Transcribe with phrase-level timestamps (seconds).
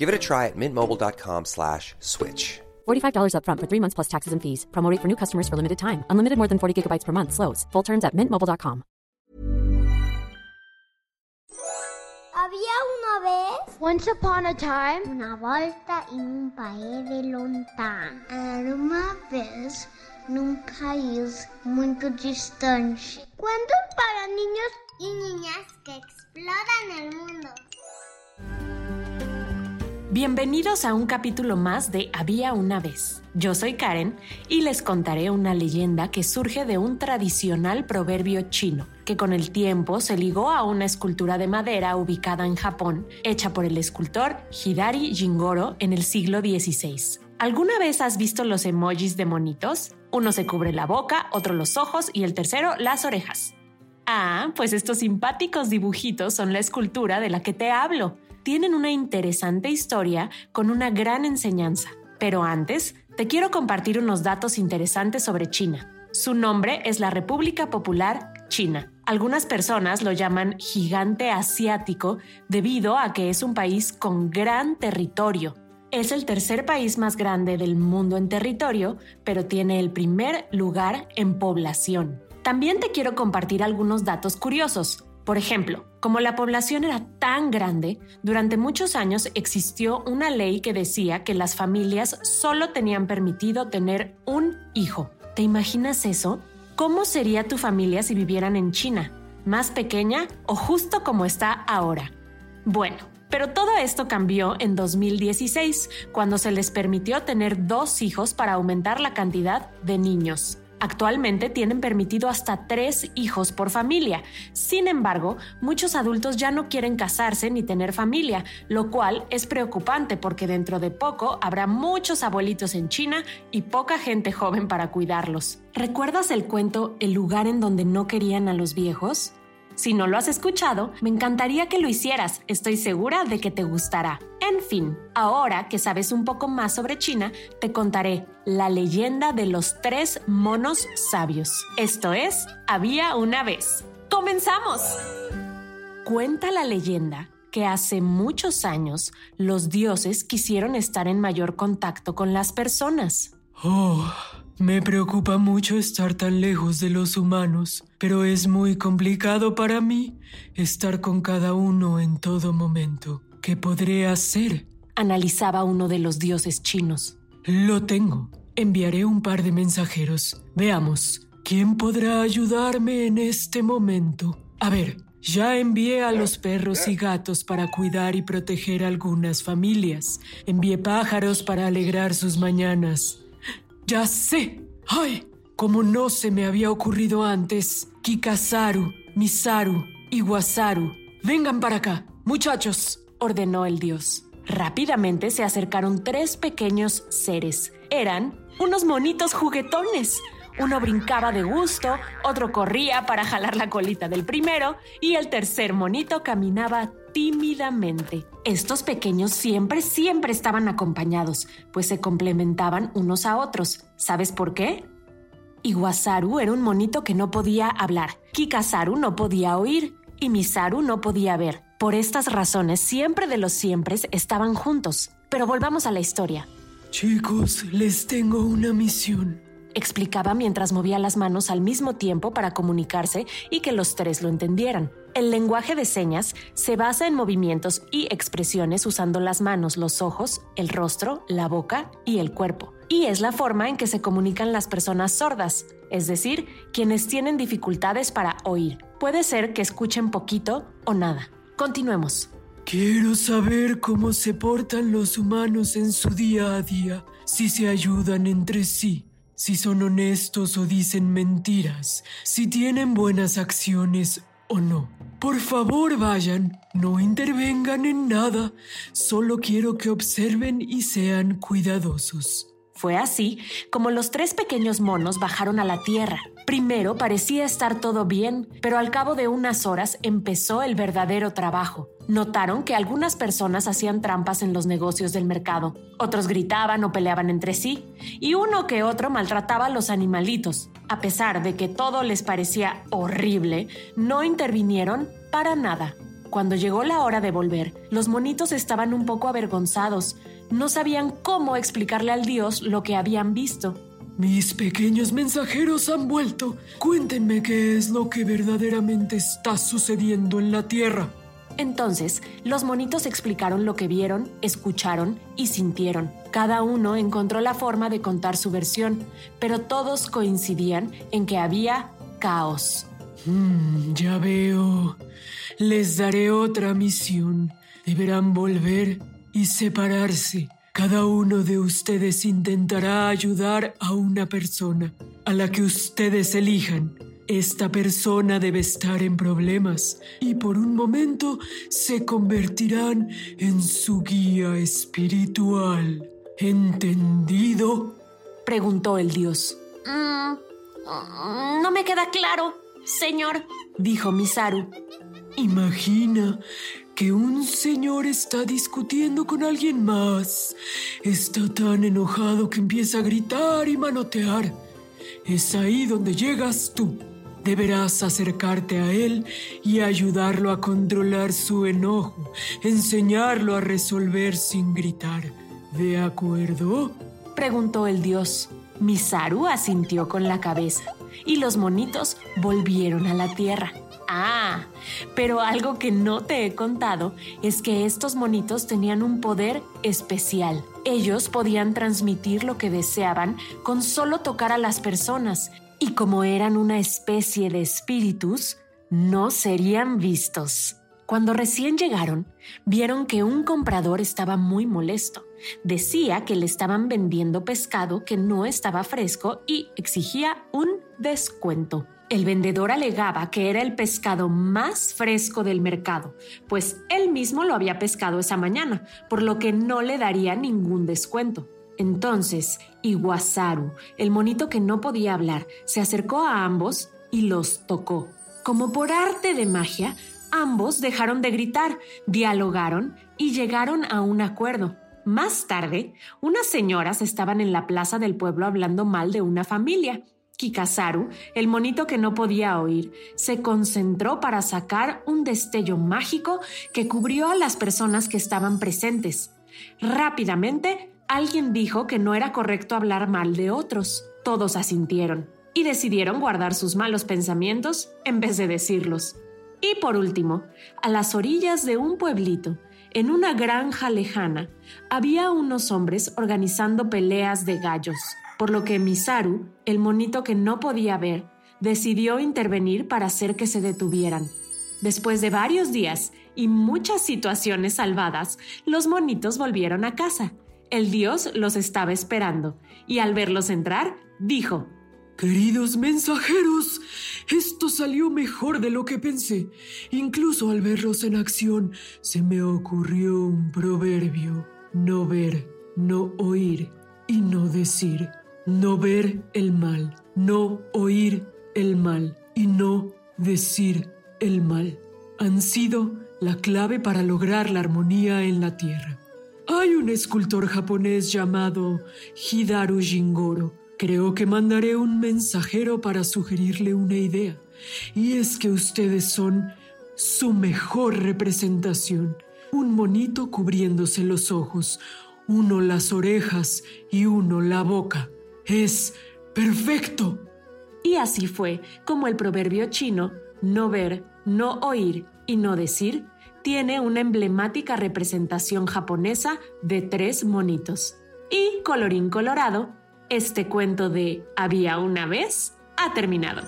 [0.00, 2.60] Give it a try at mintmobile.com slash switch.
[2.88, 4.66] $45 upfront for three months plus taxes and fees.
[4.72, 6.04] Promo rate for new customers for limited time.
[6.08, 7.32] Unlimited more than 40 gigabytes per month.
[7.32, 7.66] Slows.
[7.72, 8.82] Full terms at mintmobile.com.
[12.32, 18.20] Había una vez Once upon a time, una volta en un país de lontano.
[18.30, 19.88] Era uma vez
[20.28, 23.24] num país muito distante.
[23.36, 27.48] Cuentos para niños y niñas que exploran el mundo.
[30.12, 33.22] Bienvenidos a un capítulo más de Había una vez.
[33.34, 34.16] Yo soy Karen
[34.48, 39.52] y les contaré una leyenda que surge de un tradicional proverbio chino, que con el
[39.52, 44.38] tiempo se ligó a una escultura de madera ubicada en Japón, hecha por el escultor
[44.50, 47.20] Hidari Jingoro en el siglo XVI.
[47.38, 49.94] ¿Alguna vez has visto los emojis de monitos?
[50.10, 53.54] Uno se cubre la boca, otro los ojos y el tercero las orejas.
[54.06, 58.18] Ah, pues estos simpáticos dibujitos son la escultura de la que te hablo.
[58.42, 61.90] Tienen una interesante historia con una gran enseñanza.
[62.18, 65.92] Pero antes, te quiero compartir unos datos interesantes sobre China.
[66.12, 68.92] Su nombre es la República Popular China.
[69.04, 75.54] Algunas personas lo llaman gigante asiático debido a que es un país con gran territorio.
[75.90, 81.08] Es el tercer país más grande del mundo en territorio, pero tiene el primer lugar
[81.16, 82.22] en población.
[82.42, 85.04] También te quiero compartir algunos datos curiosos.
[85.24, 90.72] Por ejemplo, como la población era tan grande, durante muchos años existió una ley que
[90.72, 95.10] decía que las familias solo tenían permitido tener un hijo.
[95.36, 96.40] ¿Te imaginas eso?
[96.74, 99.12] ¿Cómo sería tu familia si vivieran en China?
[99.44, 102.10] ¿Más pequeña o justo como está ahora?
[102.64, 102.96] Bueno,
[103.30, 109.00] pero todo esto cambió en 2016, cuando se les permitió tener dos hijos para aumentar
[109.00, 110.58] la cantidad de niños.
[110.80, 114.22] Actualmente tienen permitido hasta tres hijos por familia.
[114.52, 120.16] Sin embargo, muchos adultos ya no quieren casarse ni tener familia, lo cual es preocupante
[120.16, 125.60] porque dentro de poco habrá muchos abuelitos en China y poca gente joven para cuidarlos.
[125.74, 129.34] ¿Recuerdas el cuento El lugar en donde no querían a los viejos?
[129.74, 133.64] Si no lo has escuchado, me encantaría que lo hicieras, estoy segura de que te
[133.64, 134.18] gustará.
[134.40, 137.30] En fin, ahora que sabes un poco más sobre China,
[137.60, 141.66] te contaré la leyenda de los tres monos sabios.
[141.76, 143.84] Esto es, había una vez.
[144.10, 144.80] ¡Comenzamos!
[146.04, 152.32] Cuenta la leyenda que hace muchos años los dioses quisieron estar en mayor contacto con
[152.32, 153.36] las personas.
[153.62, 154.10] Oh,
[154.58, 160.18] me preocupa mucho estar tan lejos de los humanos, pero es muy complicado para mí
[160.54, 163.22] estar con cada uno en todo momento.
[163.42, 164.66] ¿Qué podré hacer?
[164.94, 167.16] Analizaba uno de los dioses chinos.
[167.44, 168.30] Lo tengo.
[168.54, 170.42] Enviaré un par de mensajeros.
[170.54, 174.38] Veamos, ¿quién podrá ayudarme en este momento?
[174.58, 180.20] A ver, ya envié a los perros y gatos para cuidar y proteger algunas familias.
[180.44, 183.20] Envié pájaros para alegrar sus mañanas.
[183.86, 184.60] Ya sé.
[184.86, 185.26] ¡Ay!
[185.56, 187.88] Como no se me había ocurrido antes.
[188.02, 190.92] Kikasaru, Misaru y Wasaru.
[191.22, 194.24] Vengan para acá, muchachos, ordenó el dios.
[194.46, 197.72] Rápidamente se acercaron tres pequeños seres.
[197.90, 200.20] Eran unos monitos juguetones.
[200.58, 201.94] Uno brincaba de gusto,
[202.24, 208.26] otro corría para jalar la colita del primero y el tercer monito caminaba tímidamente.
[208.44, 213.86] Estos pequeños siempre, siempre estaban acompañados, pues se complementaban unos a otros.
[213.96, 214.84] ¿Sabes por qué?
[215.62, 221.00] Iwasaru era un monito que no podía hablar, Kikasaru no podía oír y Misaru no
[221.00, 221.69] podía ver.
[221.80, 225.12] Por estas razones, siempre de los siempre estaban juntos.
[225.30, 226.46] Pero volvamos a la historia.
[226.90, 229.40] Chicos, les tengo una misión.
[229.72, 234.28] Explicaba mientras movía las manos al mismo tiempo para comunicarse y que los tres lo
[234.28, 234.92] entendieran.
[235.14, 240.42] El lenguaje de señas se basa en movimientos y expresiones usando las manos, los ojos,
[240.56, 242.74] el rostro, la boca y el cuerpo.
[242.90, 247.38] Y es la forma en que se comunican las personas sordas, es decir, quienes tienen
[247.38, 248.84] dificultades para oír.
[248.98, 251.30] Puede ser que escuchen poquito o nada.
[251.60, 252.30] Continuemos.
[252.64, 258.26] Quiero saber cómo se portan los humanos en su día a día, si se ayudan
[258.26, 259.04] entre sí,
[259.34, 264.88] si son honestos o dicen mentiras, si tienen buenas acciones o no.
[265.20, 266.58] Por favor, vayan.
[266.72, 268.54] No intervengan en nada.
[268.92, 272.46] Solo quiero que observen y sean cuidadosos.
[272.80, 273.38] Fue así
[273.70, 276.22] como los tres pequeños monos bajaron a la tierra.
[276.46, 281.90] Primero parecía estar todo bien, pero al cabo de unas horas empezó el verdadero trabajo.
[282.08, 287.28] Notaron que algunas personas hacían trampas en los negocios del mercado, otros gritaban o peleaban
[287.28, 287.84] entre sí,
[288.18, 290.70] y uno que otro maltrataba a los animalitos.
[290.88, 295.96] A pesar de que todo les parecía horrible, no intervinieron para nada.
[296.30, 300.16] Cuando llegó la hora de volver, los monitos estaban un poco avergonzados,
[300.50, 303.74] no sabían cómo explicarle al dios lo que habían visto.
[304.18, 306.56] Mis pequeños mensajeros han vuelto.
[306.78, 311.08] Cuéntenme qué es lo que verdaderamente está sucediendo en la Tierra.
[311.56, 316.10] Entonces, los monitos explicaron lo que vieron, escucharon y sintieron.
[316.30, 319.04] Cada uno encontró la forma de contar su versión,
[319.38, 322.86] pero todos coincidían en que había caos.
[323.24, 324.96] Hmm, ya veo.
[325.58, 327.52] Les daré otra misión.
[327.84, 328.98] Deberán volver
[329.32, 330.48] y separarse.
[330.72, 334.94] Cada uno de ustedes intentará ayudar a una persona,
[335.24, 336.96] a la que ustedes elijan.
[337.26, 341.38] Esta persona debe estar en problemas y por un momento
[341.68, 346.08] se convertirán en su guía espiritual.
[346.38, 347.94] ¿Entendido?
[348.44, 349.56] Preguntó el dios.
[349.86, 352.54] Mm, no me queda claro,
[352.84, 353.44] señor,
[353.78, 354.68] dijo Misaru.
[355.36, 356.40] Imagina
[357.00, 360.54] que un señor está discutiendo con alguien más.
[361.02, 364.52] Está tan enojado que empieza a gritar y manotear.
[365.24, 366.98] Es ahí donde llegas tú.
[367.42, 369.24] Deberás acercarte a él
[369.64, 375.32] y ayudarlo a controlar su enojo, enseñarlo a resolver sin gritar.
[375.72, 376.92] ¿De acuerdo?
[377.34, 378.50] Preguntó el dios.
[378.78, 380.84] Misaru asintió con la cabeza
[381.24, 383.72] y los monitos volvieron a la tierra.
[384.12, 384.66] Ah,
[385.14, 387.14] pero algo que no te he contado
[387.44, 390.64] es que estos monitos tenían un poder especial.
[390.84, 396.56] Ellos podían transmitir lo que deseaban con solo tocar a las personas y como eran
[396.56, 398.58] una especie de espíritus,
[398.90, 400.74] no serían vistos.
[401.06, 402.26] Cuando recién llegaron,
[402.64, 405.22] vieron que un comprador estaba muy molesto.
[405.62, 411.86] Decía que le estaban vendiendo pescado que no estaba fresco y exigía un descuento.
[412.10, 416.16] El vendedor alegaba que era el pescado más fresco del mercado,
[416.48, 420.86] pues él mismo lo había pescado esa mañana, por lo que no le daría ningún
[420.86, 421.46] descuento.
[421.78, 428.08] Entonces, Iguazaru, el monito que no podía hablar, se acercó a ambos y los tocó.
[428.42, 429.94] Como por arte de magia,
[430.32, 431.78] ambos dejaron de gritar,
[432.08, 434.74] dialogaron y llegaron a un acuerdo.
[435.04, 440.02] Más tarde, unas señoras estaban en la plaza del pueblo hablando mal de una familia
[440.40, 446.40] Kikasaru, el monito que no podía oír, se concentró para sacar un destello mágico
[446.72, 449.34] que cubrió a las personas que estaban presentes.
[449.82, 454.06] Rápidamente, alguien dijo que no era correcto hablar mal de otros.
[454.24, 459.16] Todos asintieron y decidieron guardar sus malos pensamientos en vez de decirlos.
[459.60, 460.44] Y por último,
[460.80, 462.56] a las orillas de un pueblito,
[462.92, 464.48] en una granja lejana,
[464.88, 467.98] había unos hombres organizando peleas de gallos
[468.40, 471.26] por lo que Misaru, el monito que no podía ver,
[471.60, 474.30] decidió intervenir para hacer que se detuvieran.
[474.80, 480.32] Después de varios días y muchas situaciones salvadas, los monitos volvieron a casa.
[480.70, 482.56] El dios los estaba esperando
[482.86, 484.66] y al verlos entrar, dijo,
[485.18, 486.80] Queridos mensajeros,
[487.28, 489.50] esto salió mejor de lo que pensé.
[489.90, 494.48] Incluso al verlos en acción, se me ocurrió un proverbio.
[494.72, 496.70] No ver, no oír
[497.06, 498.08] y no decir
[498.50, 503.88] no ver el mal, no oír el mal y no decir
[504.20, 504.78] el mal
[505.20, 508.98] han sido la clave para lograr la armonía en la tierra.
[509.46, 511.80] Hay un escultor japonés llamado
[512.16, 513.54] Hidaru Jingoro.
[513.78, 517.38] Creo que mandaré un mensajero para sugerirle una idea.
[517.94, 519.52] Y es que ustedes son
[519.94, 522.16] su mejor representación.
[522.52, 524.80] Un monito cubriéndose los ojos,
[525.28, 528.08] uno las orejas y uno la boca.
[528.50, 528.94] Es
[529.32, 530.18] perfecto.
[530.82, 536.06] Y así fue como el proverbio chino, no ver, no oír y no decir,
[536.42, 540.96] tiene una emblemática representación japonesa de tres monitos.
[541.30, 542.70] Y colorín colorado,
[543.08, 546.42] este cuento de Había una vez ha terminado.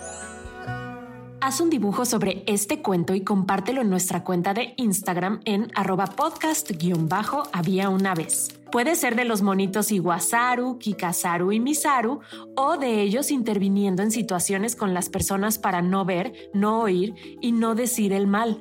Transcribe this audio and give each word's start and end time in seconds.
Haz 1.45 1.61
un 1.61 1.71
dibujo 1.71 2.05
sobre 2.05 2.45
este 2.47 2.83
cuento 2.83 3.17
y 3.17 3.23
compártelo 3.23 3.81
en 3.81 3.91
nuestra 3.91 4.23
cuenta 4.23 4.55
de 4.55 4.75
Instagram 4.77 5.41
en 5.45 5.73
arroba 5.75 6.07
podcast-había 6.07 7.89
una 7.89 8.15
vez. 8.15 8.61
Puede 8.71 8.95
ser 8.95 9.17
de 9.17 9.25
los 9.25 9.43
monitos 9.43 9.91
Iwasaru, 9.91 10.79
Kikasaru 10.79 11.51
y 11.51 11.59
Misaru 11.59 12.21
o 12.55 12.77
de 12.77 13.03
ellos 13.03 13.33
interviniendo 13.33 14.05
en 14.05 14.13
situaciones 14.13 14.77
con 14.77 14.95
las 14.95 15.09
personas 15.09 15.59
para 15.59 15.83
no 15.83 16.05
ver, 16.05 16.33
no 16.55 16.79
oír 16.79 17.17
y 17.41 17.51
no 17.51 17.75
decir 17.75 18.13
el 18.13 18.29
mal. 18.29 18.61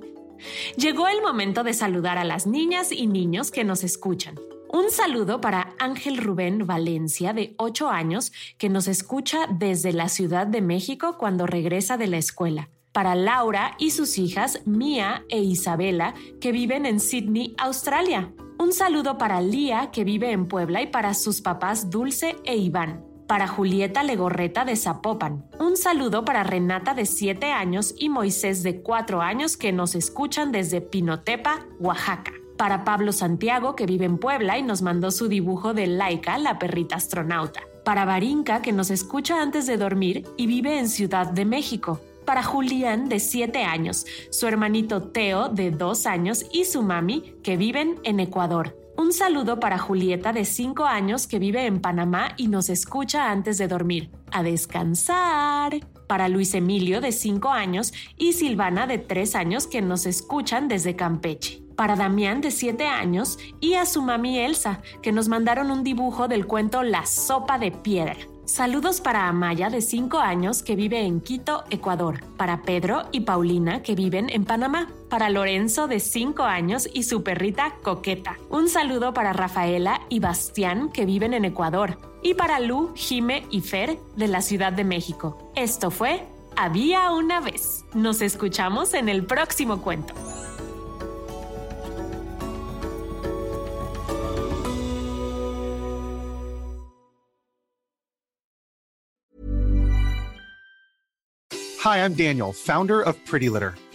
Llegó 0.75 1.07
el 1.07 1.21
momento 1.21 1.63
de 1.63 1.75
saludar 1.75 2.17
a 2.17 2.23
las 2.23 2.47
niñas 2.47 2.91
y 2.91 3.05
niños 3.05 3.51
que 3.51 3.63
nos 3.63 3.83
escuchan. 3.83 4.39
Un 4.73 4.89
saludo 4.89 5.41
para 5.41 5.75
Ángel 5.79 6.15
Rubén 6.15 6.65
Valencia, 6.65 7.33
de 7.33 7.55
8 7.57 7.89
años, 7.89 8.31
que 8.57 8.69
nos 8.69 8.87
escucha 8.87 9.39
desde 9.49 9.91
la 9.91 10.07
Ciudad 10.07 10.47
de 10.47 10.61
México 10.61 11.17
cuando 11.17 11.45
regresa 11.45 11.97
de 11.97 12.07
la 12.07 12.17
escuela. 12.17 12.69
Para 12.93 13.13
Laura 13.15 13.75
y 13.79 13.91
sus 13.91 14.17
hijas, 14.17 14.61
Mía 14.65 15.25
e 15.27 15.41
Isabela, 15.41 16.13
que 16.39 16.53
viven 16.53 16.85
en 16.85 17.01
Sydney, 17.01 17.53
Australia. 17.57 18.31
Un 18.59 18.71
saludo 18.71 19.17
para 19.17 19.41
Lía, 19.41 19.91
que 19.91 20.05
vive 20.05 20.31
en 20.31 20.47
Puebla, 20.47 20.81
y 20.81 20.87
para 20.87 21.15
sus 21.15 21.41
papás 21.41 21.89
Dulce 21.89 22.37
e 22.45 22.55
Iván. 22.55 23.03
Para 23.27 23.49
Julieta 23.49 24.03
Legorreta 24.03 24.63
de 24.63 24.77
Zapopan. 24.77 25.49
Un 25.59 25.75
saludo 25.75 26.23
para 26.23 26.43
Renata 26.43 26.93
de 26.93 27.05
7 27.05 27.51
años 27.51 27.93
y 27.97 28.07
Moisés 28.07 28.63
de 28.63 28.81
4 28.81 29.21
años 29.21 29.57
que 29.57 29.73
nos 29.73 29.95
escuchan 29.95 30.53
desde 30.53 30.79
Pinotepa, 30.79 31.65
Oaxaca. 31.79 32.31
Para 32.61 32.83
Pablo 32.83 33.11
Santiago, 33.11 33.75
que 33.75 33.87
vive 33.87 34.05
en 34.05 34.19
Puebla 34.19 34.59
y 34.59 34.61
nos 34.61 34.83
mandó 34.83 35.09
su 35.09 35.27
dibujo 35.27 35.73
de 35.73 35.87
Laika, 35.87 36.37
la 36.37 36.59
perrita 36.59 36.97
astronauta. 36.97 37.61
Para 37.83 38.05
Barinka, 38.05 38.61
que 38.61 38.71
nos 38.71 38.91
escucha 38.91 39.41
antes 39.41 39.65
de 39.65 39.77
dormir 39.77 40.27
y 40.37 40.45
vive 40.45 40.77
en 40.77 40.87
Ciudad 40.87 41.25
de 41.25 41.43
México 41.43 41.99
para 42.23 42.43
Julián 42.43 43.09
de 43.09 43.19
7 43.19 43.63
años, 43.63 44.05
su 44.29 44.45
hermanito 44.45 45.01
Teo 45.01 45.49
de 45.49 45.71
2 45.71 46.05
años 46.05 46.45
y 46.53 46.65
su 46.65 46.83
mami 46.83 47.33
que 47.41 47.57
viven 47.57 47.99
en 48.03 48.19
Ecuador. 48.19 48.77
Un 48.95 49.11
saludo 49.11 49.59
para 49.59 49.79
Julieta 49.79 50.31
de 50.31 50.45
5 50.45 50.85
años 50.85 51.25
que 51.25 51.39
vive 51.39 51.65
en 51.65 51.81
Panamá 51.81 52.33
y 52.37 52.47
nos 52.47 52.69
escucha 52.69 53.31
antes 53.31 53.57
de 53.57 53.67
dormir. 53.67 54.11
A 54.31 54.43
descansar. 54.43 55.79
Para 56.11 56.27
Luis 56.27 56.53
Emilio 56.55 56.99
de 56.99 57.13
5 57.13 57.51
años 57.51 57.93
y 58.17 58.33
Silvana 58.33 58.85
de 58.85 58.97
3 58.97 59.33
años 59.33 59.65
que 59.65 59.81
nos 59.81 60.05
escuchan 60.05 60.67
desde 60.67 60.97
Campeche. 60.97 61.63
Para 61.77 61.95
Damián 61.95 62.41
de 62.41 62.51
7 62.51 62.85
años 62.85 63.39
y 63.61 63.75
a 63.75 63.85
su 63.85 64.01
mami 64.01 64.37
Elsa 64.39 64.81
que 65.01 65.13
nos 65.13 65.29
mandaron 65.29 65.71
un 65.71 65.85
dibujo 65.85 66.27
del 66.27 66.47
cuento 66.47 66.83
La 66.83 67.05
sopa 67.05 67.57
de 67.59 67.71
piedra. 67.71 68.17
Saludos 68.43 68.99
para 68.99 69.29
Amaya 69.29 69.69
de 69.69 69.79
5 69.79 70.17
años 70.17 70.63
que 70.63 70.75
vive 70.75 70.99
en 70.99 71.21
Quito, 71.21 71.63
Ecuador, 71.69 72.19
para 72.35 72.63
Pedro 72.63 73.03
y 73.13 73.21
Paulina 73.21 73.81
que 73.81 73.95
viven 73.95 74.29
en 74.29 74.43
Panamá, 74.43 74.89
para 75.09 75.29
Lorenzo 75.29 75.87
de 75.87 76.01
5 76.01 76.43
años 76.43 76.89
y 76.93 77.03
su 77.03 77.23
perrita 77.23 77.75
Coqueta. 77.83 78.35
Un 78.49 78.67
saludo 78.67 79.13
para 79.13 79.31
Rafaela 79.31 80.01
y 80.09 80.19
Bastián 80.19 80.89
que 80.91 81.05
viven 81.05 81.33
en 81.33 81.45
Ecuador 81.45 82.10
y 82.21 82.33
para 82.33 82.59
Lu, 82.59 82.91
Jime 82.95 83.45
y 83.49 83.61
Fer 83.61 83.97
de 84.15 84.27
la 84.27 84.41
Ciudad 84.41 84.71
de 84.73 84.83
México. 84.83 85.51
Esto 85.55 85.91
fue 85.91 86.23
Había 86.55 87.11
una 87.11 87.39
vez. 87.39 87.85
Nos 87.93 88.21
escuchamos 88.21 88.93
en 88.93 89.09
el 89.09 89.25
próximo 89.25 89.81
cuento. 89.81 90.13
Hi, 101.83 101.97
I'm 101.97 102.13
Daniel, 102.13 102.53
founder 102.53 103.01
of 103.01 103.17
Pretty 103.25 103.49
Litter. 103.49 103.73